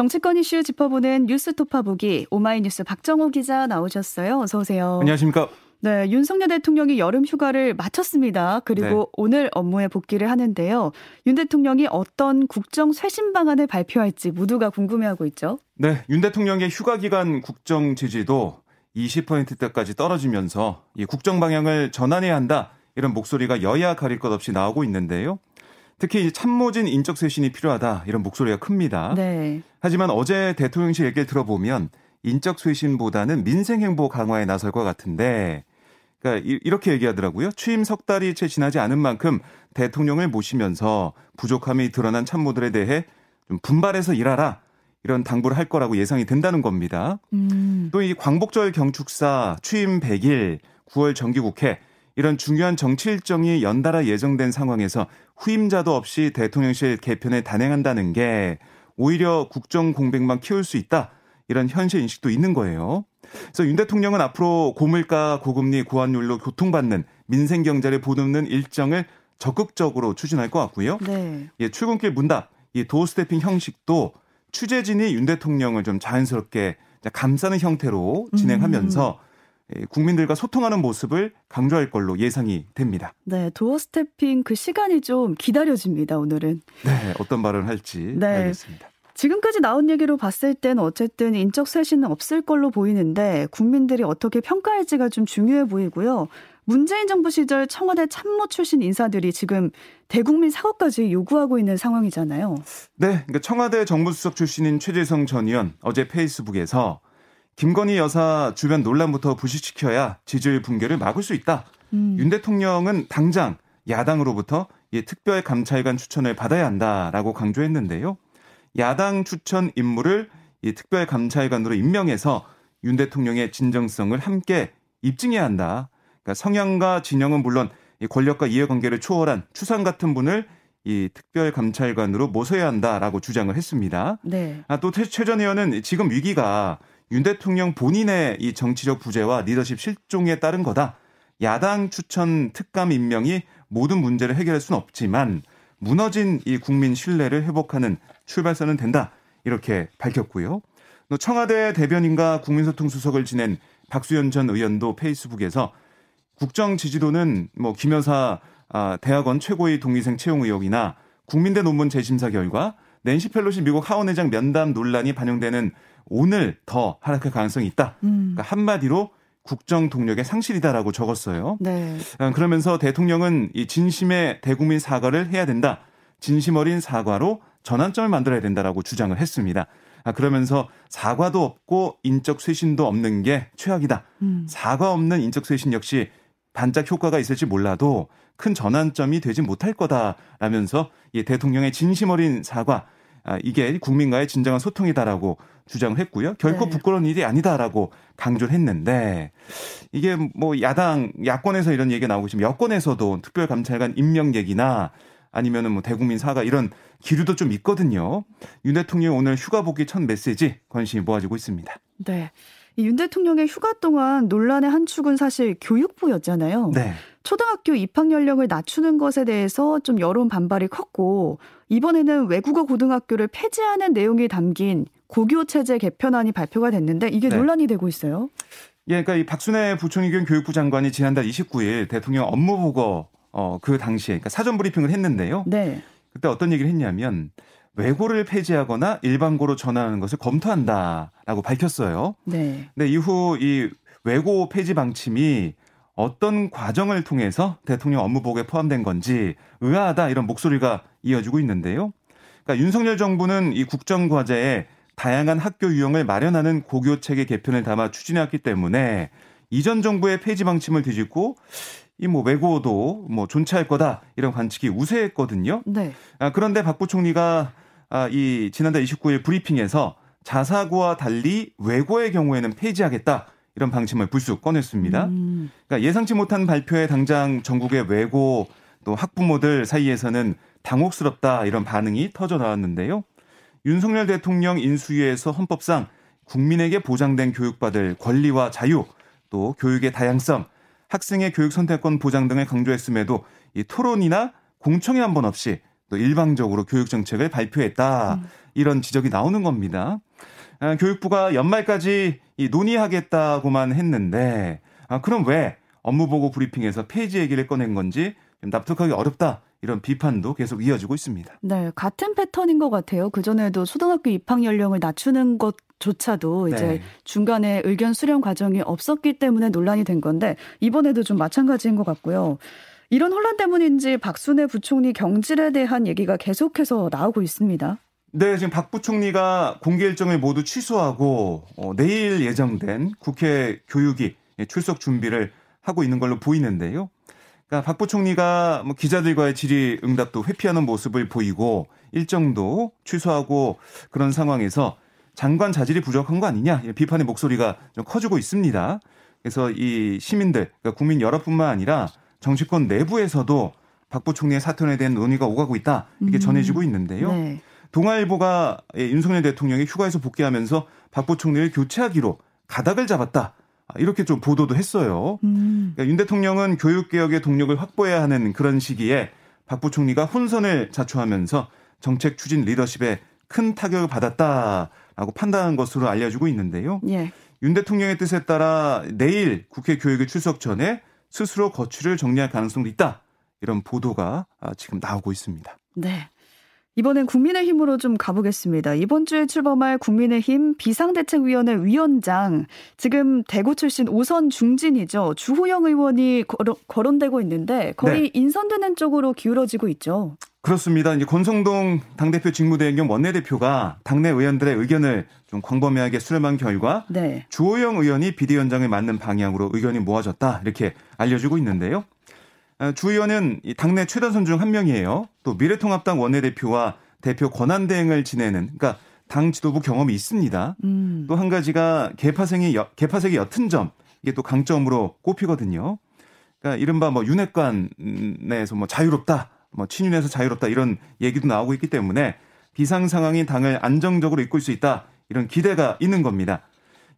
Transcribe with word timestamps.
정치권 0.00 0.38
이슈 0.38 0.62
짚어보는 0.62 1.26
뉴스 1.26 1.54
토파 1.54 1.82
보기 1.82 2.26
오마이뉴스 2.30 2.84
박정호 2.84 3.28
기자 3.28 3.66
나오셨어요. 3.66 4.38
어서 4.38 4.60
오세요. 4.60 4.96
안녕하십니까? 5.02 5.50
네, 5.80 6.08
윤석열 6.08 6.48
대통령이 6.48 6.98
여름 6.98 7.22
휴가를 7.26 7.74
마쳤습니다. 7.74 8.62
그리고 8.64 8.86
네. 8.88 9.04
오늘 9.18 9.50
업무에 9.52 9.88
복귀를 9.88 10.30
하는데요. 10.30 10.92
윤 11.26 11.34
대통령이 11.34 11.86
어떤 11.90 12.46
국정 12.46 12.94
쇄신 12.94 13.34
방안을 13.34 13.66
발표할지 13.66 14.30
모두가 14.30 14.70
궁금해하고 14.70 15.26
있죠. 15.26 15.58
네, 15.74 16.02
윤 16.08 16.22
대통령의 16.22 16.70
휴가 16.70 16.96
기간 16.96 17.42
국정 17.42 17.94
지지도 17.94 18.62
20%대까지 18.96 19.96
떨어지면서 19.96 20.82
이 20.94 21.04
국정 21.04 21.40
방향을 21.40 21.92
전환해야 21.92 22.34
한다 22.34 22.70
이런 22.96 23.12
목소리가 23.12 23.60
여야 23.60 23.96
가릴 23.96 24.18
것 24.18 24.32
없이 24.32 24.50
나오고 24.50 24.82
있는데요. 24.84 25.40
특히 26.00 26.32
참모진 26.32 26.88
인적 26.88 27.16
쇄신이 27.18 27.52
필요하다 27.52 28.04
이런 28.06 28.22
목소리가 28.22 28.56
큽니다. 28.56 29.14
네. 29.14 29.62
하지만 29.80 30.10
어제 30.10 30.54
대통령실 30.56 31.04
얘기를 31.04 31.26
들어보면 31.26 31.90
인적 32.22 32.58
쇄신보다는 32.58 33.44
민생 33.44 33.82
행보 33.82 34.08
강화에 34.08 34.46
나설 34.46 34.72
것 34.72 34.82
같은데 34.82 35.64
그러니까 36.18 36.58
이렇게 36.64 36.92
얘기하더라고요. 36.92 37.52
취임 37.52 37.84
석 37.84 38.06
달이 38.06 38.34
채 38.34 38.48
지나지 38.48 38.78
않은 38.78 38.98
만큼 38.98 39.40
대통령을 39.74 40.28
모시면서 40.28 41.12
부족함이 41.36 41.92
드러난 41.92 42.24
참모들에 42.24 42.70
대해 42.70 43.04
좀 43.48 43.58
분발해서 43.62 44.14
일하라. 44.14 44.60
이런 45.02 45.22
당부를 45.22 45.56
할 45.56 45.66
거라고 45.66 45.96
예상이 45.96 46.24
된다는 46.26 46.60
겁니다. 46.60 47.18
음. 47.32 47.90
또이 47.92 48.14
광복절 48.14 48.72
경축사 48.72 49.56
취임 49.62 50.00
100일 50.00 50.58
9월 50.90 51.14
정기국회 51.14 51.78
이런 52.20 52.36
중요한 52.36 52.76
정치 52.76 53.08
일정이 53.08 53.62
연달아 53.62 54.04
예정된 54.04 54.52
상황에서 54.52 55.06
후임자도 55.38 55.96
없이 55.96 56.32
대통령실 56.34 56.98
개편에 56.98 57.40
단행한다는 57.40 58.12
게 58.12 58.58
오히려 58.98 59.48
국정 59.50 59.94
공백만 59.94 60.40
키울 60.40 60.62
수 60.62 60.76
있다. 60.76 61.12
이런 61.48 61.66
현실 61.66 62.02
인식도 62.02 62.28
있는 62.28 62.52
거예요. 62.52 63.06
그래서 63.22 63.66
윤 63.66 63.74
대통령은 63.74 64.20
앞으로 64.20 64.74
고물가, 64.76 65.40
고금리, 65.42 65.84
고환율로 65.84 66.36
교통받는 66.36 67.04
민생 67.24 67.62
경제를 67.62 68.02
보듬는 68.02 68.48
일정을 68.48 69.06
적극적으로 69.38 70.14
추진할 70.14 70.50
것 70.50 70.58
같고요. 70.58 70.98
네. 71.00 71.48
예, 71.60 71.70
출근길 71.70 72.12
문답, 72.12 72.50
이 72.74 72.84
도어 72.84 73.06
스태핑 73.06 73.40
형식도 73.40 74.12
취재진이 74.52 75.14
윤 75.14 75.24
대통령을 75.24 75.84
좀 75.84 75.98
자연스럽게 75.98 76.76
감싸는 77.14 77.60
형태로 77.60 78.28
진행하면서 78.36 79.18
음. 79.18 79.29
예, 79.76 79.84
국민들과 79.86 80.34
소통하는 80.34 80.80
모습을 80.80 81.32
강조할 81.48 81.90
걸로 81.90 82.18
예상이 82.18 82.66
됩니다. 82.74 83.12
네, 83.24 83.50
도어 83.54 83.78
스태핑 83.78 84.42
그 84.42 84.54
시간이 84.54 85.00
좀 85.00 85.34
기다려집니다, 85.38 86.18
오늘은. 86.18 86.60
네, 86.84 87.14
어떤 87.18 87.42
발언을 87.42 87.68
할지 87.68 88.14
네. 88.16 88.26
알겠습니다. 88.26 88.88
지금까지 89.14 89.60
나온 89.60 89.90
얘기로 89.90 90.16
봤을 90.16 90.54
때는 90.54 90.82
어쨌든 90.82 91.34
인적 91.34 91.68
쇄신은 91.68 92.10
없을 92.10 92.40
걸로 92.40 92.70
보이는데 92.70 93.48
국민들이 93.50 94.02
어떻게 94.02 94.40
평가할지가 94.40 95.10
좀 95.10 95.26
중요해 95.26 95.66
보이고요. 95.66 96.28
문재인 96.64 97.06
정부 97.06 97.30
시절 97.30 97.66
청와대 97.66 98.06
참모 98.06 98.46
출신 98.46 98.80
인사들이 98.80 99.32
지금 99.32 99.70
대국민 100.08 100.50
사과까지 100.50 101.12
요구하고 101.12 101.58
있는 101.58 101.76
상황이잖아요. 101.76 102.54
네, 102.96 103.08
그러니까 103.08 103.40
청와대 103.40 103.84
정무수석 103.84 104.36
출신인 104.36 104.78
최재성 104.78 105.26
전 105.26 105.48
의원 105.48 105.74
어제 105.82 106.08
페이스북에서 106.08 107.00
김건희 107.60 107.98
여사 107.98 108.54
주변 108.56 108.82
논란부터 108.82 109.34
부식시켜야 109.34 110.16
지지율 110.24 110.62
붕괴를 110.62 110.96
막을 110.96 111.22
수 111.22 111.34
있다. 111.34 111.66
음. 111.92 112.16
윤 112.18 112.30
대통령은 112.30 113.08
당장 113.10 113.58
야당으로부터 113.86 114.66
이 114.92 115.02
특별 115.02 115.42
감찰관 115.42 115.98
추천을 115.98 116.34
받아야 116.34 116.64
한다라고 116.64 117.34
강조했는데요. 117.34 118.16
야당 118.78 119.24
추천 119.24 119.72
인물을 119.76 120.30
이 120.62 120.72
특별 120.72 121.04
감찰관으로 121.04 121.74
임명해서 121.74 122.46
윤 122.84 122.96
대통령의 122.96 123.52
진정성을 123.52 124.18
함께 124.18 124.70
입증해야 125.02 125.44
한다. 125.44 125.90
그러니까 126.22 126.32
성향과 126.32 127.02
진영은 127.02 127.42
물론 127.42 127.68
이 128.00 128.06
권력과 128.06 128.46
이해관계를 128.46 129.00
초월한 129.00 129.42
추상 129.52 129.84
같은 129.84 130.14
분을 130.14 130.48
이 130.84 131.10
특별 131.12 131.52
감찰관으로 131.52 132.28
모셔야 132.28 132.66
한다라고 132.66 133.20
주장을 133.20 133.54
했습니다. 133.54 134.16
네. 134.22 134.64
아, 134.66 134.80
또 134.80 134.90
최 134.90 135.24
전 135.26 135.42
의원은 135.42 135.82
지금 135.82 136.10
위기가 136.10 136.78
윤 137.12 137.24
대통령 137.24 137.74
본인의 137.74 138.36
이 138.38 138.52
정치적 138.52 139.00
부재와 139.00 139.42
리더십 139.42 139.80
실종에 139.80 140.36
따른 140.36 140.62
거다. 140.62 140.96
야당 141.42 141.90
추천 141.90 142.52
특감 142.52 142.92
임명이 142.92 143.42
모든 143.66 144.00
문제를 144.00 144.36
해결할 144.36 144.60
수는 144.60 144.80
없지만 144.80 145.42
무너진 145.78 146.40
이 146.44 146.58
국민 146.58 146.94
신뢰를 146.94 147.42
회복하는 147.44 147.96
출발선은 148.26 148.76
된다. 148.76 149.10
이렇게 149.44 149.88
밝혔고요. 149.98 150.60
또 151.08 151.16
청와대 151.16 151.72
대변인과 151.72 152.42
국민소통수석을 152.42 153.24
지낸 153.24 153.58
박수현 153.88 154.30
전 154.30 154.48
의원도 154.48 154.94
페이스북에서 154.94 155.72
국정 156.36 156.76
지지도는 156.76 157.48
뭐 157.58 157.72
김여사 157.72 158.38
아, 158.68 158.98
대학원 159.00 159.40
최고의 159.40 159.80
동기생 159.80 160.16
채용 160.16 160.42
의혹이나 160.42 160.94
국민대 161.26 161.62
논문 161.62 161.88
재심사 161.88 162.30
결과 162.30 162.76
낸시 163.02 163.30
펠로시 163.30 163.62
미국 163.62 163.90
하원의장 163.90 164.30
면담 164.30 164.72
논란이 164.72 165.12
반영되는 165.14 165.72
오늘 166.06 166.58
더 166.66 166.98
하락할 167.00 167.32
가능성이 167.32 167.66
있다. 167.66 167.96
음. 168.04 168.34
그러니까 168.34 168.42
한마디로 168.42 169.10
국정 169.42 169.90
동력의 169.90 170.24
상실이다라고 170.24 170.92
적었어요. 170.92 171.56
네. 171.60 171.98
아, 172.18 172.30
그러면서 172.30 172.78
대통령은 172.78 173.50
이 173.54 173.66
진심의 173.66 174.40
대국민 174.42 174.78
사과를 174.78 175.32
해야 175.32 175.46
된다. 175.46 175.80
진심 176.20 176.56
어린 176.56 176.80
사과로 176.80 177.40
전환점을 177.62 178.08
만들어야 178.08 178.40
된다라고 178.40 178.82
주장을 178.82 179.16
했습니다. 179.16 179.66
아, 180.04 180.12
그러면서 180.12 180.68
사과도 180.88 181.42
없고 181.42 181.98
인적 182.02 182.40
쇄신도 182.40 182.86
없는 182.86 183.22
게 183.22 183.48
최악이다. 183.56 184.04
음. 184.22 184.46
사과 184.48 184.92
없는 184.92 185.20
인적 185.20 185.46
쇄신 185.46 185.72
역시 185.72 186.10
반짝 186.52 186.90
효과가 186.90 187.18
있을지 187.18 187.46
몰라도 187.46 188.08
큰 188.36 188.54
전환점이 188.54 189.20
되지 189.20 189.42
못할 189.42 189.72
거다라면서 189.74 190.90
이 191.12 191.24
대통령의 191.24 191.72
진심 191.72 192.10
어린 192.10 192.42
사과 192.42 192.74
아, 192.74 192.84
이게 193.42 193.78
국민과의 193.78 194.28
진정한 194.28 194.60
소통이다라고 194.60 195.38
주장을 195.66 195.96
했고요. 195.98 196.34
결코 196.34 196.64
네. 196.64 196.70
부끄러운 196.70 197.06
일이 197.06 197.24
아니다라고 197.24 197.92
강조를 198.16 198.52
했는데 198.52 199.30
이게 199.92 200.16
뭐 200.34 200.60
야당 200.60 201.12
야권에서 201.24 201.72
이런 201.72 201.90
얘기가 201.92 202.08
나오고 202.08 202.28
지금 202.28 202.42
여권에서도 202.42 203.20
특별감찰관 203.22 203.94
임명 203.96 204.34
얘기나 204.34 204.90
아니면은 205.32 205.70
뭐 205.70 205.82
대국민 205.82 206.18
사과 206.18 206.42
이런 206.42 206.70
기류도 207.02 207.36
좀 207.36 207.52
있거든요. 207.52 208.24
윤 208.64 208.74
대통령 208.74 209.16
오늘 209.16 209.36
휴가 209.36 209.62
복귀 209.62 209.86
첫 209.86 210.02
메시지 210.02 210.56
관심이 210.68 211.02
모아지고 211.02 211.36
있습니다. 211.36 211.72
네. 211.98 212.30
윤 212.78 212.96
대통령의 212.96 213.46
휴가 213.46 213.72
동안 213.74 214.28
논란의 214.28 214.70
한 214.70 214.86
축은 214.86 215.16
사실 215.16 215.56
교육부였잖아요. 215.60 216.72
네. 216.74 216.94
초등학교 217.22 217.74
입학 217.74 218.10
연령을 218.10 218.46
낮추는 218.48 218.98
것에 218.98 219.24
대해서 219.24 219.78
좀 219.80 220.00
여론 220.00 220.28
반발이 220.28 220.68
컸고 220.68 221.38
이번에는 221.68 222.28
외국어 222.28 222.64
고등학교를 222.64 223.28
폐지하는 223.28 223.92
내용이 223.92 224.28
담긴 224.28 224.86
고교 225.06 225.44
체제 225.44 225.78
개편안이 225.78 226.32
발표가 226.32 226.70
됐는데 226.70 227.08
이게 227.08 227.28
네. 227.28 227.36
논란이 227.36 227.66
되고 227.66 227.88
있어요. 227.88 228.28
예, 228.88 229.02
그러니까 229.02 229.16
이 229.16 229.26
박순애 229.26 229.76
부총리 229.76 230.10
겸 230.10 230.24
교육부 230.24 230.52
장관이 230.52 230.92
지난달 230.92 231.24
29일 231.26 231.88
대통령 231.88 232.26
업무 232.26 232.58
보고 232.58 233.08
어, 233.32 233.58
그 233.60 233.78
당시에 233.78 234.14
그러니까 234.14 234.30
사전 234.30 234.56
브리핑을 234.56 234.90
했는데요. 234.90 235.44
네. 235.46 235.82
그때 236.12 236.28
어떤 236.28 236.52
얘기를 236.52 236.70
했냐면 236.70 237.30
외고를 237.74 238.24
폐지하거나 238.24 238.98
일반고로 239.02 239.56
전환하는 239.56 240.00
것을 240.00 240.18
검토한다라고 240.18 241.42
밝혔어요. 241.42 242.14
네. 242.24 242.68
근데 242.74 242.88
이후 242.88 243.38
이 243.40 243.70
외고 244.02 244.48
폐지 244.48 244.74
방침이 244.74 245.54
어떤 246.00 246.50
과정을 246.50 247.04
통해서 247.04 247.58
대통령 247.64 248.02
업무복에 248.02 248.46
포함된 248.46 248.82
건지 248.82 249.34
의아하다 249.60 250.08
이런 250.08 250.26
목소리가 250.26 250.82
이어지고 251.02 251.40
있는데요. 251.40 251.92
그러니까 252.44 252.64
윤석열 252.64 252.96
정부는 252.96 253.52
이 253.52 253.64
국정 253.64 254.08
과제에 254.08 254.66
다양한 254.96 255.38
학교 255.38 255.68
유형을 255.68 256.04
마련하는 256.04 256.62
고교 256.62 257.00
체계 257.00 257.24
개편을 257.24 257.62
담아 257.62 257.90
추진해왔기 257.90 258.38
때문에 258.38 259.10
이전 259.50 259.82
정부의 259.82 260.20
폐지 260.20 260.44
방침을 260.44 260.82
뒤집고 260.82 261.36
이 262.00 262.06
뭐 262.06 262.22
외고도 262.22 263.06
뭐 263.10 263.26
존치할 263.26 263.68
거다 263.68 264.00
이런 264.16 264.32
관측이 264.32 264.68
우세했거든요. 264.68 265.62
네. 265.66 265.92
아, 266.18 266.32
그런데 266.32 266.62
박 266.62 266.78
부총리가 266.78 267.52
아, 267.90 268.08
이 268.10 268.50
지난달 268.52 268.82
29일 268.84 269.22
브리핑에서 269.22 269.96
자사고와 270.24 270.96
달리 270.96 271.52
외고의 271.58 272.12
경우에는 272.12 272.52
폐지하겠다 272.52 273.26
이런 273.56 273.70
방침을 273.70 274.06
불쑥 274.06 274.40
꺼냈습니다. 274.42 275.04
음. 275.06 275.50
그러니까 275.66 275.86
예상치 275.86 276.14
못한 276.14 276.46
발표에 276.46 276.86
당장 276.86 277.42
전국의 277.42 277.86
외고 277.88 278.48
또 278.84 278.94
학부모들 278.94 279.66
사이에서는 279.66 280.34
당혹스럽다 280.62 281.44
이런 281.46 281.64
반응이 281.64 282.10
터져 282.14 282.38
나왔는데요. 282.38 283.04
윤석열 283.66 284.06
대통령 284.06 284.58
인수위에서 284.58 285.32
헌법상 285.32 285.88
국민에게 286.24 286.78
보장된 286.80 287.32
교육받을 287.32 287.96
권리와 287.98 288.50
자유 288.50 288.84
또 289.30 289.54
교육의 289.58 289.92
다양성 289.92 290.46
학생의 290.88 291.32
교육 291.32 291.52
선택권 291.52 291.98
보장 291.98 292.28
등을 292.28 292.46
강조했음에도 292.46 293.24
이 293.54 293.64
토론이나 293.64 294.32
공청회 294.58 295.00
한 295.00 295.14
번 295.14 295.24
없이 295.24 295.60
또 295.88 295.96
일방적으로 295.96 296.64
교육 296.64 296.88
정책을 296.88 297.28
발표했다. 297.30 298.14
음. 298.14 298.28
이런 298.54 298.80
지적이 298.80 299.08
나오는 299.10 299.42
겁니다. 299.42 299.98
아, 300.60 300.76
교육부가 300.76 301.34
연말까지 301.34 302.20
논의하겠다고만 302.50 303.72
했는데 303.72 304.60
아, 304.88 305.00
그럼 305.00 305.26
왜 305.26 305.56
업무보고 305.82 306.30
브리핑에서 306.30 306.86
폐지 306.86 307.18
얘기를 307.18 307.46
꺼낸 307.46 307.74
건지 307.74 308.14
납득하기 308.42 308.92
어렵다. 308.92 309.42
이런 309.62 309.82
비판도 309.82 310.34
계속 310.34 310.64
이어지고 310.64 310.94
있습니다. 310.94 311.34
네, 311.42 311.70
같은 311.74 312.14
패턴인 312.14 312.58
것 312.58 312.70
같아요. 312.70 313.10
그 313.10 313.20
전에도 313.20 313.66
초등학교 313.66 314.08
입학 314.08 314.42
연령을 314.42 314.78
낮추는 314.80 315.36
것 315.36 315.56
조차도 315.78 316.48
이제 316.48 316.66
네. 316.66 316.82
중간에 317.04 317.60
의견 317.64 317.92
수렴 317.92 318.20
과정이 318.22 318.62
없었기 318.62 319.18
때문에 319.18 319.50
논란이 319.50 319.84
된 319.84 320.00
건데 320.00 320.36
이번에도 320.60 321.02
좀 321.02 321.18
마찬가지인 321.18 321.76
것 321.76 321.84
같고요. 321.84 322.38
이런 322.88 323.12
혼란 323.12 323.36
때문인지 323.36 323.98
박순애 323.98 324.46
부총리 324.46 324.92
경질에 324.92 325.52
대한 325.52 325.86
얘기가 325.86 326.16
계속해서 326.16 326.88
나오고 326.90 327.22
있습니다. 327.22 327.78
네, 328.12 328.36
지금 328.36 328.50
박 328.50 328.72
부총리가 328.72 329.58
공개 329.62 329.84
일정을 329.84 330.18
모두 330.18 330.42
취소하고 330.42 331.44
어, 331.56 331.72
내일 331.76 332.20
예정된 332.22 332.92
국회 332.98 333.60
교육위 333.68 334.16
출석 334.48 334.80
준비를 334.80 335.30
하고 335.60 335.84
있는 335.84 336.00
걸로 336.00 336.18
보이는데요. 336.18 336.90
그러니까 337.46 337.66
박 337.66 337.78
부총리가 337.78 338.62
뭐 338.64 338.74
기자들과의 338.74 339.34
질의 339.34 339.80
응답도 339.84 340.24
회피하는 340.24 340.66
모습을 340.66 341.08
보이고 341.08 341.68
일정도 341.92 342.72
취소하고 342.84 343.58
그런 343.90 344.10
상황에서 344.10 344.76
장관 345.14 345.52
자질이 345.52 345.80
부족한 345.80 346.18
거 346.18 346.26
아니냐 346.26 346.62
비판의 346.74 347.04
목소리가 347.04 347.58
좀 347.74 347.84
커지고 347.84 348.18
있습니다. 348.18 348.80
그래서 349.22 349.50
이 349.50 349.98
시민들, 350.00 350.50
그러니까 350.62 350.78
국민 350.78 351.00
여러뿐만 351.00 351.48
아니라 351.48 351.88
정치권 352.18 352.66
내부에서도 352.66 353.52
박 353.88 354.04
부총리의 354.04 354.40
사퇴에 354.40 354.76
대한 354.76 354.94
논의가 354.94 355.26
오가고 355.26 355.54
있다 355.56 355.86
이렇게 356.00 356.18
음. 356.18 356.20
전해지고 356.20 356.62
있는데요. 356.64 357.12
네. 357.12 357.40
동아일보가 357.72 358.58
윤석열 358.76 359.22
대통령이 359.22 359.64
휴가에서 359.64 359.98
복귀하면서 359.98 360.66
박 360.90 361.06
부총리를 361.06 361.52
교체하기로 361.52 362.18
가닥을 362.46 362.86
잡았다. 362.86 363.34
이렇게 363.76 364.04
좀 364.04 364.20
보도도 364.20 364.56
했어요. 364.56 365.18
음. 365.22 365.72
그러니까 365.74 365.90
윤 365.90 365.96
대통령은 365.96 366.58
교육개혁의 366.58 367.22
동력을 367.22 367.60
확보해야 367.60 368.02
하는 368.02 368.32
그런 368.32 368.58
시기에 368.58 369.10
박 369.46 369.60
부총리가 369.60 370.04
혼선을 370.06 370.70
자초하면서 370.72 371.48
정책 371.80 372.18
추진 372.18 372.42
리더십에 372.42 373.00
큰 373.28 373.54
타격을 373.54 373.86
받았다라고 373.86 375.12
판단한 375.14 375.54
것으로 375.54 375.88
알려지고 375.88 376.26
있는데요. 376.28 376.80
예. 376.88 377.12
윤 377.42 377.54
대통령의 377.54 377.96
뜻에 377.96 378.24
따라 378.24 378.82
내일 378.92 379.46
국회 379.48 379.78
교육에 379.78 380.06
출석 380.06 380.40
전에 380.40 380.82
스스로 381.08 381.50
거취를 381.50 381.96
정리할 381.96 382.30
가능성도 382.30 382.68
있다. 382.68 383.02
이런 383.40 383.62
보도가 383.62 384.26
지금 384.56 384.80
나오고 384.82 385.12
있습니다. 385.12 385.56
네. 385.74 386.08
이번엔 386.80 387.04
국민의힘으로 387.04 387.76
좀 387.76 387.98
가보겠습니다. 387.98 388.72
이번 388.72 389.04
주에 389.04 389.26
출범할 389.26 389.76
국민의힘 389.76 390.54
비상대책위원회 390.56 391.56
위원장, 391.56 392.46
지금 392.78 393.22
대구 393.24 393.54
출신 393.54 393.86
오선 393.86 394.30
중진이죠. 394.30 395.12
주호영 395.14 395.66
의원이 395.66 396.24
거론, 396.68 396.98
되고 396.98 397.20
있는데 397.20 397.74
거의 397.76 398.02
네. 398.02 398.10
인선되는 398.14 398.76
쪽으로 398.76 399.12
기울어지고 399.12 399.68
있죠. 399.68 400.16
그렇습니다. 400.40 400.94
이제 400.94 401.04
권성동 401.04 401.80
당대표 401.98 402.30
직무대행경 402.30 402.90
원내대표가 402.90 403.76
당내 403.84 404.08
의원들의 404.08 404.54
의견을 404.56 405.06
좀 405.26 405.42
광범위하게 405.42 405.98
수렴한 405.98 406.38
결과 406.38 406.86
네. 406.88 407.26
주호영 407.28 407.76
의원이 407.76 408.16
비대위원장을 408.16 408.66
맡는 408.66 408.96
방향으로 408.98 409.50
의견이 409.52 409.80
모아졌다 409.80 410.40
이렇게 410.42 410.72
알려지고 410.96 411.36
있는데요. 411.36 411.84
아, 412.60 412.72
주 412.72 412.90
의원은 412.90 413.40
당내 413.56 413.86
최다 413.86 414.10
선 414.10 414.24
중 414.26 414.38
한 414.40 414.50
명이에요. 414.50 415.08
또 415.22 415.34
미래통합당 415.34 415.98
원내대표와 415.98 416.76
대표 417.00 417.30
권한 417.30 417.66
대행을 417.66 418.04
지내는 418.04 418.50
그러니까 418.58 418.76
당 419.08 419.32
지도부 419.32 419.60
경험이 419.60 419.94
있습니다. 419.94 420.56
음. 420.64 421.06
또한 421.08 421.30
가지가 421.30 421.92
개파생이 421.96 422.54
개파색이 422.76 423.16
옅은 423.16 423.48
점 423.48 423.70
이게 424.02 424.12
또 424.12 424.22
강점으로 424.22 424.96
꼽히거든요. 425.02 425.78
그러니까 426.40 426.62
이른바 426.62 426.90
뭐 426.90 427.04
윤핵관에서 427.04 428.54
뭐 428.54 428.66
자유롭다, 428.66 429.30
뭐 429.52 429.66
친윤에서 429.66 430.08
자유롭다 430.08 430.48
이런 430.48 430.76
얘기도 431.00 431.26
나오고 431.26 431.54
있기 431.54 431.68
때문에 431.68 432.16
비상 432.54 432.88
상황이 432.88 433.24
당을 433.24 433.58
안정적으로 433.62 434.20
이끌 434.20 434.40
수 434.40 434.50
있다 434.52 434.84
이런 435.08 435.28
기대가 435.28 435.78
있는 435.80 436.02
겁니다. 436.02 436.42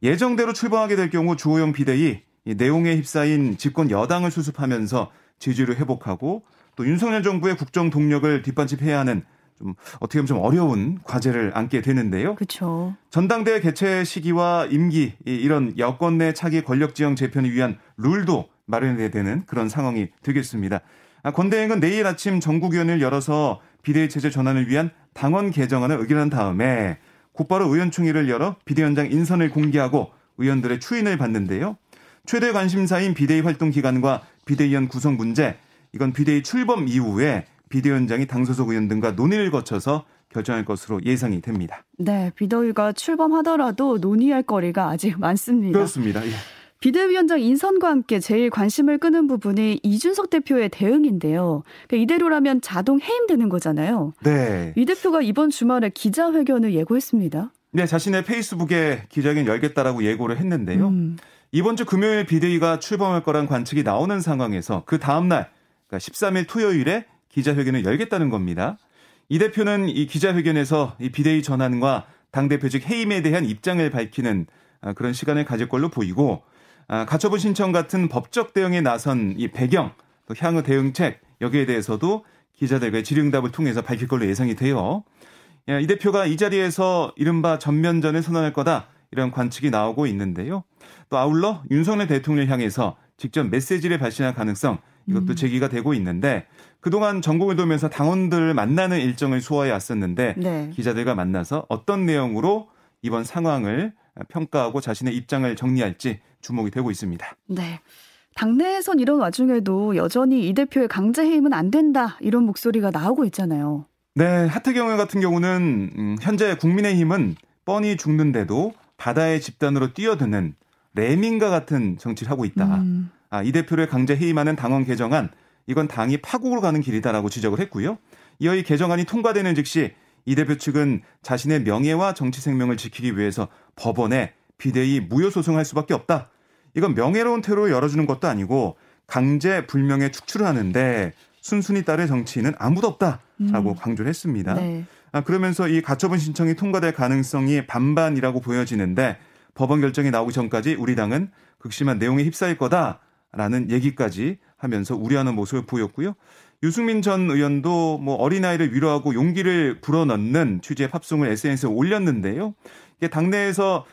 예정대로 0.02 0.52
출범하게 0.52 0.96
될 0.96 1.10
경우 1.10 1.36
주호영 1.36 1.72
비대위 1.72 2.22
내용에 2.44 2.96
휩싸인 2.96 3.56
집권 3.56 3.90
여당을 3.92 4.32
수습하면서 4.32 5.10
지지를 5.42 5.76
회복하고 5.76 6.42
또 6.76 6.86
윤석열 6.86 7.22
정부의 7.22 7.56
국정 7.56 7.90
동력을 7.90 8.42
뒷받침해야 8.42 8.98
하는 9.00 9.24
좀 9.58 9.74
어떻게 10.00 10.18
보면 10.20 10.26
좀 10.26 10.38
어려운 10.38 11.00
과제를 11.02 11.52
안게 11.54 11.82
되는데요. 11.82 12.36
그렇죠. 12.36 12.94
전당대회 13.10 13.60
개최 13.60 14.04
시기와 14.04 14.66
임기 14.70 15.14
이런 15.24 15.76
여권 15.78 16.16
내 16.16 16.32
차기 16.32 16.62
권력 16.62 16.94
지형 16.94 17.16
재편을 17.16 17.52
위한 17.52 17.78
룰도 17.96 18.48
마련해야 18.66 19.10
되는 19.10 19.44
그런 19.46 19.68
상황이 19.68 20.08
되겠습니다. 20.22 20.80
아, 21.24 21.32
권대행은 21.32 21.80
내일 21.80 22.06
아침 22.06 22.40
전국위원회를 22.40 23.02
열어서 23.02 23.60
비대위 23.82 24.08
체제 24.08 24.30
전환을 24.30 24.68
위한 24.68 24.90
당원 25.12 25.50
개정안을 25.50 25.98
의결한 25.98 26.30
다음에 26.30 26.98
곧바로 27.32 27.66
의원총회를 27.66 28.28
열어 28.28 28.56
비대위원장 28.64 29.10
인선을 29.10 29.50
공개하고 29.50 30.10
의원들의 30.38 30.80
추인을 30.80 31.18
받는데요. 31.18 31.76
최대 32.24 32.52
관심사인 32.52 33.14
비대위 33.14 33.40
활동 33.40 33.70
기간과 33.70 34.22
비대위원 34.44 34.88
구성 34.88 35.16
문제 35.16 35.56
이건 35.92 36.12
비대위 36.12 36.42
출범 36.42 36.88
이후에 36.88 37.44
비대위원장이 37.68 38.26
당 38.26 38.44
소속 38.44 38.70
의원 38.70 38.88
등과 38.88 39.12
논의를 39.12 39.50
거쳐서 39.50 40.04
결정할 40.30 40.64
것으로 40.64 41.00
예상이 41.04 41.40
됩니다. 41.40 41.84
네, 41.98 42.30
비대위가 42.34 42.92
출범하더라도 42.92 43.98
논의할 43.98 44.42
거리가 44.42 44.88
아직 44.88 45.18
많습니다. 45.18 45.78
그렇습니다. 45.78 46.24
예. 46.26 46.30
비대위원장 46.80 47.40
인선과 47.40 47.88
함께 47.88 48.18
제일 48.18 48.50
관심을 48.50 48.98
끄는 48.98 49.28
부분이 49.28 49.80
이준석 49.84 50.30
대표의 50.30 50.68
대응인데요. 50.70 51.62
그러니까 51.86 52.02
이대로라면 52.02 52.60
자동 52.60 53.00
해임되는 53.00 53.48
거잖아요. 53.48 54.14
네. 54.24 54.72
이 54.76 54.84
대표가 54.84 55.22
이번 55.22 55.50
주말에 55.50 55.90
기자회견을 55.90 56.74
예고했습니다. 56.74 57.52
네, 57.70 57.86
자신의 57.86 58.24
페이스북에 58.24 59.04
기자회견 59.10 59.46
열겠다라고 59.46 60.02
예고를 60.02 60.38
했는데요. 60.38 60.88
음. 60.88 61.16
이번 61.54 61.76
주 61.76 61.84
금요일 61.84 62.24
비대위가 62.24 62.78
출범할 62.78 63.22
거란 63.22 63.46
관측이 63.46 63.82
나오는 63.82 64.22
상황에서 64.22 64.84
그 64.86 64.98
다음날 64.98 65.50
그러니까 65.86 65.98
13일 65.98 66.48
토요일에 66.48 67.04
기자회견을 67.28 67.84
열겠다는 67.84 68.30
겁니다. 68.30 68.78
이 69.28 69.38
대표는 69.38 69.90
이 69.90 70.06
기자회견에서 70.06 70.96
이 70.98 71.10
비대위 71.10 71.42
전환과 71.42 72.06
당대표직 72.30 72.88
해임에 72.88 73.20
대한 73.20 73.44
입장을 73.44 73.88
밝히는 73.90 74.46
아, 74.80 74.94
그런 74.94 75.12
시간을 75.12 75.44
가질 75.44 75.68
걸로 75.68 75.90
보이고 75.90 76.42
아, 76.88 77.04
가처분 77.04 77.38
신청 77.38 77.70
같은 77.70 78.08
법적 78.08 78.54
대응에 78.54 78.80
나선 78.80 79.34
이 79.36 79.48
배경 79.48 79.92
또 80.26 80.34
향후 80.38 80.62
대응책 80.62 81.20
여기에 81.42 81.66
대해서도 81.66 82.24
기자들과의 82.54 83.04
질의응답을 83.04 83.52
통해서 83.52 83.82
밝힐 83.82 84.08
걸로 84.08 84.26
예상이 84.26 84.56
돼요. 84.56 85.04
이 85.68 85.86
대표가 85.86 86.24
이 86.24 86.38
자리에서 86.38 87.12
이른바 87.16 87.58
전면전을 87.58 88.22
선언할 88.22 88.54
거다 88.54 88.88
이런 89.12 89.30
관측이 89.30 89.70
나오고 89.70 90.06
있는데요. 90.08 90.64
또 91.08 91.18
아울러 91.18 91.62
윤석열 91.70 92.06
대통령을 92.08 92.50
향해서 92.50 92.96
직접 93.16 93.48
메시지를 93.48 93.98
발신할 93.98 94.34
가능성 94.34 94.78
이것도 95.06 95.32
음. 95.32 95.36
제기가 95.36 95.68
되고 95.68 95.94
있는데 95.94 96.46
그동안 96.80 97.22
전국을 97.22 97.54
돌면서 97.54 97.88
당원들을 97.88 98.54
만나는 98.54 98.98
일정을 99.00 99.40
소화해 99.40 99.70
왔었는데 99.70 100.34
네. 100.38 100.70
기자들과 100.74 101.14
만나서 101.14 101.66
어떤 101.68 102.06
내용으로 102.06 102.68
이번 103.02 103.24
상황을 103.24 103.92
평가하고 104.28 104.80
자신의 104.80 105.14
입장을 105.16 105.54
정리할지 105.56 106.20
주목이 106.40 106.70
되고 106.70 106.90
있습니다. 106.90 107.26
네. 107.48 107.80
당내에선 108.34 108.98
이런 108.98 109.20
와중에도 109.20 109.94
여전히 109.96 110.48
이 110.48 110.54
대표의 110.54 110.88
강제 110.88 111.22
해임은 111.22 111.52
안 111.52 111.70
된다 111.70 112.16
이런 112.20 112.44
목소리가 112.44 112.90
나오고 112.90 113.24
있잖아요. 113.26 113.86
네, 114.14 114.46
하태경 114.46 114.86
의원 114.86 114.98
같은 114.98 115.20
경우는 115.20 115.90
음, 115.96 116.16
현재 116.20 116.56
국민의힘은 116.56 117.36
뻔히 117.64 117.96
죽는데도 117.96 118.72
바다의 119.02 119.40
집단으로 119.40 119.94
뛰어드는 119.94 120.54
레민과 120.94 121.50
같은 121.50 121.98
정치를 121.98 122.30
하고 122.30 122.44
있다. 122.44 122.76
음. 122.76 123.10
아, 123.30 123.42
이 123.42 123.50
대표를 123.50 123.88
강제 123.88 124.14
해임하는 124.14 124.54
당원 124.54 124.84
개정안 124.84 125.28
이건 125.66 125.88
당이 125.88 126.18
파국으로 126.18 126.60
가는 126.60 126.80
길이다라고 126.80 127.28
지적을 127.28 127.58
했고요. 127.58 127.98
이어 128.38 128.54
이 128.54 128.62
개정안이 128.62 129.04
통과되는 129.04 129.56
즉시 129.56 129.92
이 130.24 130.36
대표 130.36 130.56
측은 130.56 131.02
자신의 131.22 131.64
명예와 131.64 132.14
정치 132.14 132.40
생명을 132.40 132.76
지키기 132.76 133.18
위해서 133.18 133.48
법원에 133.74 134.34
비대위 134.58 135.00
무효 135.00 135.30
소송할 135.30 135.64
수밖에 135.64 135.94
없다. 135.94 136.30
이건 136.74 136.94
명예로운 136.94 137.42
테러를 137.42 137.72
열어주는 137.72 138.06
것도 138.06 138.28
아니고 138.28 138.76
강제 139.08 139.66
불명예 139.66 140.12
축출을 140.12 140.46
하는데 140.46 141.12
순순히 141.40 141.82
따를 141.82 142.06
정치인은 142.06 142.52
아무도 142.56 142.86
없다라고 142.86 143.70
음. 143.70 143.74
강조를 143.74 144.08
했습니다. 144.08 144.54
네. 144.54 144.84
아, 145.12 145.22
그러면서 145.22 145.68
이 145.68 145.82
가처분 145.82 146.18
신청이 146.18 146.56
통과될 146.56 146.94
가능성이 146.94 147.66
반반이라고 147.66 148.40
보여지는데 148.40 149.18
법원 149.54 149.82
결정이 149.82 150.10
나오기 150.10 150.32
전까지 150.32 150.74
우리 150.74 150.96
당은 150.96 151.30
극심한 151.58 151.98
내용에 151.98 152.24
휩싸일 152.24 152.56
거다라는 152.56 153.70
얘기까지 153.70 154.38
하면서 154.56 154.96
우려하는 154.96 155.34
모습을 155.34 155.66
보였고요. 155.66 156.14
유승민 156.62 157.02
전 157.02 157.30
의원도 157.30 157.98
뭐 157.98 158.14
어린아이를 158.14 158.72
위로하고 158.72 159.14
용기를 159.14 159.82
불어넣는 159.82 160.60
취지의 160.62 160.88
팝송을 160.88 161.28
SNS에 161.28 161.68
올렸는데요. 161.68 162.54
이게 162.96 163.08
당내에서 163.08 163.84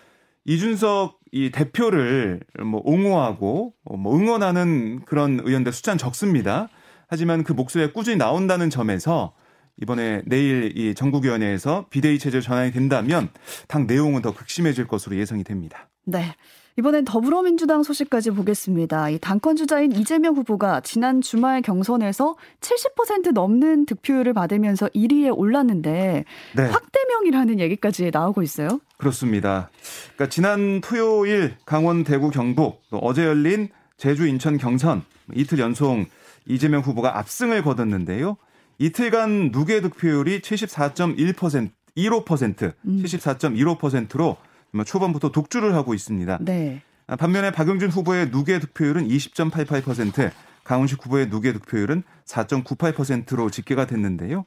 이준석 0.45 1.19
이 1.31 1.51
대표를 1.51 2.39
뭐 2.63 2.81
옹호하고 2.85 3.73
뭐 3.97 4.17
응원하는 4.17 5.01
그런 5.05 5.41
의원들 5.43 5.73
숫자는 5.73 5.97
적습니다. 5.97 6.69
하지만 7.07 7.43
그 7.43 7.51
목소리가 7.51 7.91
꾸준히 7.91 8.17
나온다는 8.17 8.69
점에서 8.69 9.33
이번에 9.81 10.21
내일 10.25 10.77
이 10.77 10.93
전국위원회에서 10.93 11.86
비대위 11.89 12.19
체제 12.19 12.41
전환이 12.41 12.71
된다면 12.71 13.29
당 13.67 13.88
내용은 13.88 14.21
더 14.21 14.33
극심해질 14.33 14.88
것으로 14.88 15.15
예상이 15.15 15.43
됩니다. 15.43 15.89
네. 16.05 16.36
이번엔 16.77 17.03
더불어민주당 17.03 17.83
소식까지 17.83 18.31
보겠습니다. 18.31 19.09
이 19.09 19.19
당권 19.19 19.57
주자인 19.57 19.91
이재명 19.91 20.36
후보가 20.36 20.79
지난 20.79 21.19
주말 21.19 21.62
경선에서 21.62 22.36
70% 22.62 23.33
넘는 23.33 23.86
득표율을 23.86 24.33
받으면서 24.33 24.88
1위에 24.88 25.38
올랐는데 25.38 26.24
네. 26.55 26.63
확대명이라는 26.63 27.59
얘기까지 27.59 28.12
나오고 28.13 28.43
있어요. 28.43 28.79
그렇습니다. 28.98 29.69
그러니까 30.15 30.29
지난 30.29 30.79
토요일 30.79 31.55
강원, 31.65 32.05
대구, 32.05 32.29
경북 32.29 32.81
또 32.91 32.98
어제 33.00 33.25
열린 33.25 33.67
제주, 33.98 34.25
인천 34.25 34.57
경선 34.57 35.03
이틀 35.36 35.59
연속 35.59 36.05
이재명 36.48 36.81
후보가 36.81 37.19
압승을 37.19 37.62
거뒀는데요. 37.62 38.38
이틀간 38.79 39.51
누계 39.51 39.81
득표율이 39.81 40.39
74.1% 40.39 41.69
15% 41.98 42.74
음. 42.86 43.03
74.15%로 43.03 44.38
초반부터 44.86 45.31
독주를 45.31 45.74
하고 45.75 45.93
있습니다. 45.93 46.39
네. 46.41 46.81
아, 47.07 47.15
반면에 47.15 47.51
박용진 47.51 47.89
후보의 47.89 48.29
누계 48.29 48.59
득표율은 48.59 49.07
20.88%, 49.07 50.31
강훈식 50.63 51.03
후보의 51.03 51.27
누계 51.27 51.53
득표율은 51.53 52.03
4.98%로 52.25 53.50
집계가 53.50 53.88
됐는데요. 53.88 54.45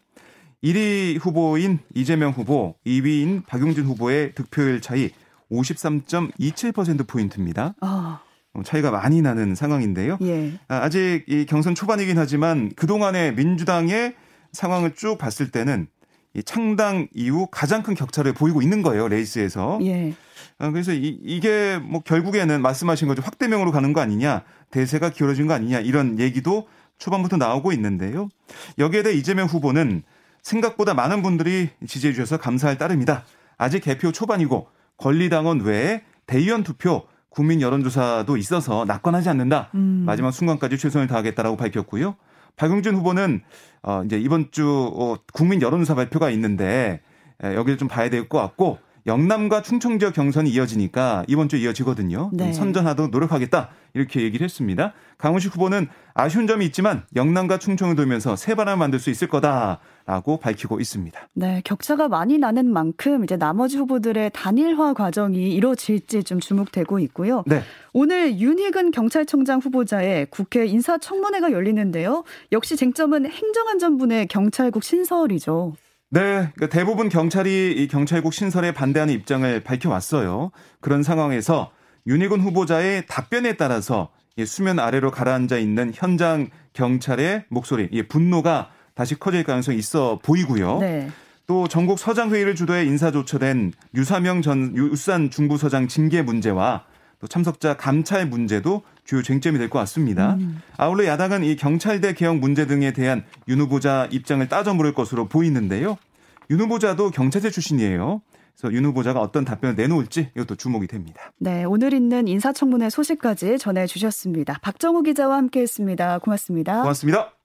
1위 0.63 1.19
후보인 1.21 1.81
이재명 1.95 2.31
후보, 2.31 2.77
2위인 2.87 3.45
박용진 3.47 3.85
후보의 3.85 4.35
득표율 4.35 4.81
차이 4.81 5.11
53.27%포인트입니다. 5.51 7.75
아. 7.81 8.21
어, 8.23 8.32
차이가 8.65 8.91
많이 8.91 9.23
나는 9.23 9.55
상황인데요. 9.55 10.19
예. 10.23 10.53
아, 10.69 10.77
아직 10.83 11.25
이 11.27 11.47
경선 11.47 11.75
초반이긴 11.75 12.19
하지만 12.19 12.71
그동안의 12.77 13.35
민주당의 13.35 14.15
상황을 14.53 14.95
쭉 14.95 15.17
봤을 15.17 15.51
때는 15.51 15.87
이 16.35 16.43
창당 16.43 17.09
이후 17.15 17.47
가장 17.51 17.83
큰 17.83 17.95
격차를 17.95 18.35
보이고 18.35 18.61
있는 18.61 18.83
거예요 18.83 19.09
레이스에서. 19.09 19.79
예. 19.83 20.15
아, 20.59 20.71
그래서 20.71 20.93
이, 20.93 21.19
이게 21.23 21.79
뭐 21.79 22.01
결국에는 22.01 22.61
말씀하신 22.61 23.09
거죠 23.09 23.23
확대명으로 23.23 23.73
가는 23.73 23.93
거 23.93 24.01
아니냐, 24.01 24.43
대세가 24.71 25.11
기울어진 25.11 25.47
거 25.47 25.55
아니냐 25.55 25.81
이런 25.81 26.19
얘기도 26.19 26.69
초반부터 26.99 27.39
나오고 27.39 27.73
있는데요. 27.73 28.29
여기에 28.79 29.03
대해 29.03 29.17
이재명 29.17 29.47
후보는 29.47 30.03
생각보다 30.43 30.93
많은 30.95 31.23
분들이 31.23 31.71
지지해 31.87 32.13
주셔서 32.13 32.37
감사할 32.37 32.77
따름이다. 32.77 33.25
아직 33.57 33.81
개표 33.81 34.13
초반이고 34.13 34.69
권리당원 34.99 35.61
외에 35.61 36.03
대의원 36.27 36.63
투표 36.63 37.07
국민 37.33 37.61
여론조사도 37.61 38.37
있어서 38.37 38.85
낙관하지 38.85 39.29
않는다. 39.31 39.71
음. 39.75 40.03
마지막 40.07 40.31
순간까지 40.33 40.79
최선을 40.79 41.07
다하겠다라고 41.07 41.57
밝혔고요. 41.57 42.15
박용진 42.57 42.95
후보는 42.95 43.41
어 43.83 44.03
이제 44.05 44.19
이번 44.19 44.51
주 44.51 44.69
어, 44.95 45.17
국민 45.33 45.63
여론조사 45.63 45.95
발표가 45.95 46.29
있는데 46.31 47.01
여기를 47.43 47.79
좀 47.79 47.89
봐야 47.89 48.11
될 48.11 48.29
것 48.29 48.39
같고 48.39 48.79
영남과 49.07 49.63
충청 49.63 49.99
지역 49.99 50.15
경선이 50.15 50.51
이어지니까 50.51 51.25
이번 51.27 51.49
주 51.49 51.57
이어지거든요. 51.57 52.31
네. 52.33 52.53
선전하도록 52.53 53.11
노력하겠다 53.11 53.71
이렇게 53.95 54.23
얘기를 54.23 54.45
했습니다. 54.45 54.93
강훈식 55.19 55.55
후보는 55.55 55.89
아쉬운 56.15 56.47
점이 56.47 56.65
있지만 56.67 57.05
영남과 57.15 57.59
충청을 57.59 57.97
돌면서 57.97 58.37
새 58.37 58.55
바람 58.55 58.79
만들 58.79 58.99
수 58.99 59.11
있을 59.11 59.29
거다라고 59.29 60.39
밝히고 60.39 60.81
있습니다. 60.81 61.29
네, 61.35 61.63
격차가 61.65 62.09
많이 62.09 62.39
나는 62.39 62.73
만큼 62.73 63.25
이제 63.25 63.37
나머지 63.37 63.77
후보들의 63.77 64.31
단일화 64.33 64.95
과정이 64.95 65.53
이루어질지 65.55 66.25
좀 66.25 66.41
주목되고 66.41 66.99
있고요. 67.01 67.45
네. 67.47 67.63
오늘 67.93 68.39
윤희근 68.39 68.93
경찰청장 68.93 69.61
후보자의 69.61 70.27
국회 70.31 70.67
인사청문회가 70.67 71.53
열리는데요. 71.53 72.25
역시 72.53 72.77
쟁점은 72.77 73.27
행정안전부의 73.27 74.29
경찰국 74.29 74.83
신설이죠. 74.83 75.75
네, 76.15 76.21
그러니까 76.21 76.67
대부분 76.67 77.09
경찰이 77.09 77.73
이 77.73 77.89
경찰국 77.89 78.35
신설에 78.35 78.73
반대하는 78.73 79.15
입장을 79.15 79.61
밝혀왔어요. 79.65 80.51
그런 80.83 81.03
상황에서 81.03 81.73
윤희근 82.07 82.39
후보자의 82.43 83.07
답변에 83.07 83.55
따라서 83.55 84.11
수면 84.45 84.79
아래로 84.79 85.11
가라앉아 85.11 85.57
있는 85.57 85.91
현장 85.95 86.51
경찰의 86.75 87.47
목소리, 87.49 87.89
분노가 88.09 88.69
다시 88.95 89.19
커질 89.19 89.43
가능성이 89.43 89.79
있어 89.79 90.19
보이고요. 90.23 90.81
네. 90.81 91.09
또 91.47 91.67
전국 91.67 91.99
서장 91.99 92.31
회의를 92.31 92.55
주도해 92.57 92.85
인사 92.85 93.11
조처된 93.11 93.73
유사명 93.95 94.43
전 94.43 94.75
울산 94.77 95.31
중부서장 95.31 95.89
징계 95.89 96.21
문제와 96.21 96.85
또 97.21 97.27
참석자 97.27 97.79
감찰 97.79 98.27
문제도 98.27 98.83
주요 99.05 99.23
쟁점이 99.23 99.59
될 99.59 99.69
것 99.69 99.79
같습니다. 99.81 100.35
음. 100.35 100.61
아울러 100.77 101.05
야당은 101.07 101.45
이 101.45 101.57
경찰대 101.57 102.15
개혁 102.15 102.39
문제 102.39 102.67
등에 102.67 102.93
대한 102.93 103.25
윤 103.49 103.61
후보자 103.61 104.09
입장을 104.11 104.47
따져 104.49 104.75
물을 104.75 104.95
것으로 104.95 105.29
보이는데요. 105.29 105.99
윤 106.51 106.61
후보자도 106.61 107.11
경찰대 107.11 107.51
출신이에요. 107.51 108.23
그래서 108.57 108.75
윤 108.75 108.85
후보자가 108.85 109.21
어떤 109.21 109.45
답변을 109.45 109.77
내놓을지 109.77 110.31
이것도 110.37 110.57
주목이 110.57 110.87
됩니다. 110.87 111.33
네, 111.39 111.65
오늘 111.65 111.95
있는 111.95 112.29
인사청문회 112.29 112.91
소식까지 112.91 113.59
전해 113.59 113.87
주셨습니다. 113.87 114.59
박정우 114.63 115.03
기자와 115.03 115.37
함께했습니다. 115.37 116.19
고맙습니다. 116.19 116.83
고맙습니다. 116.83 117.42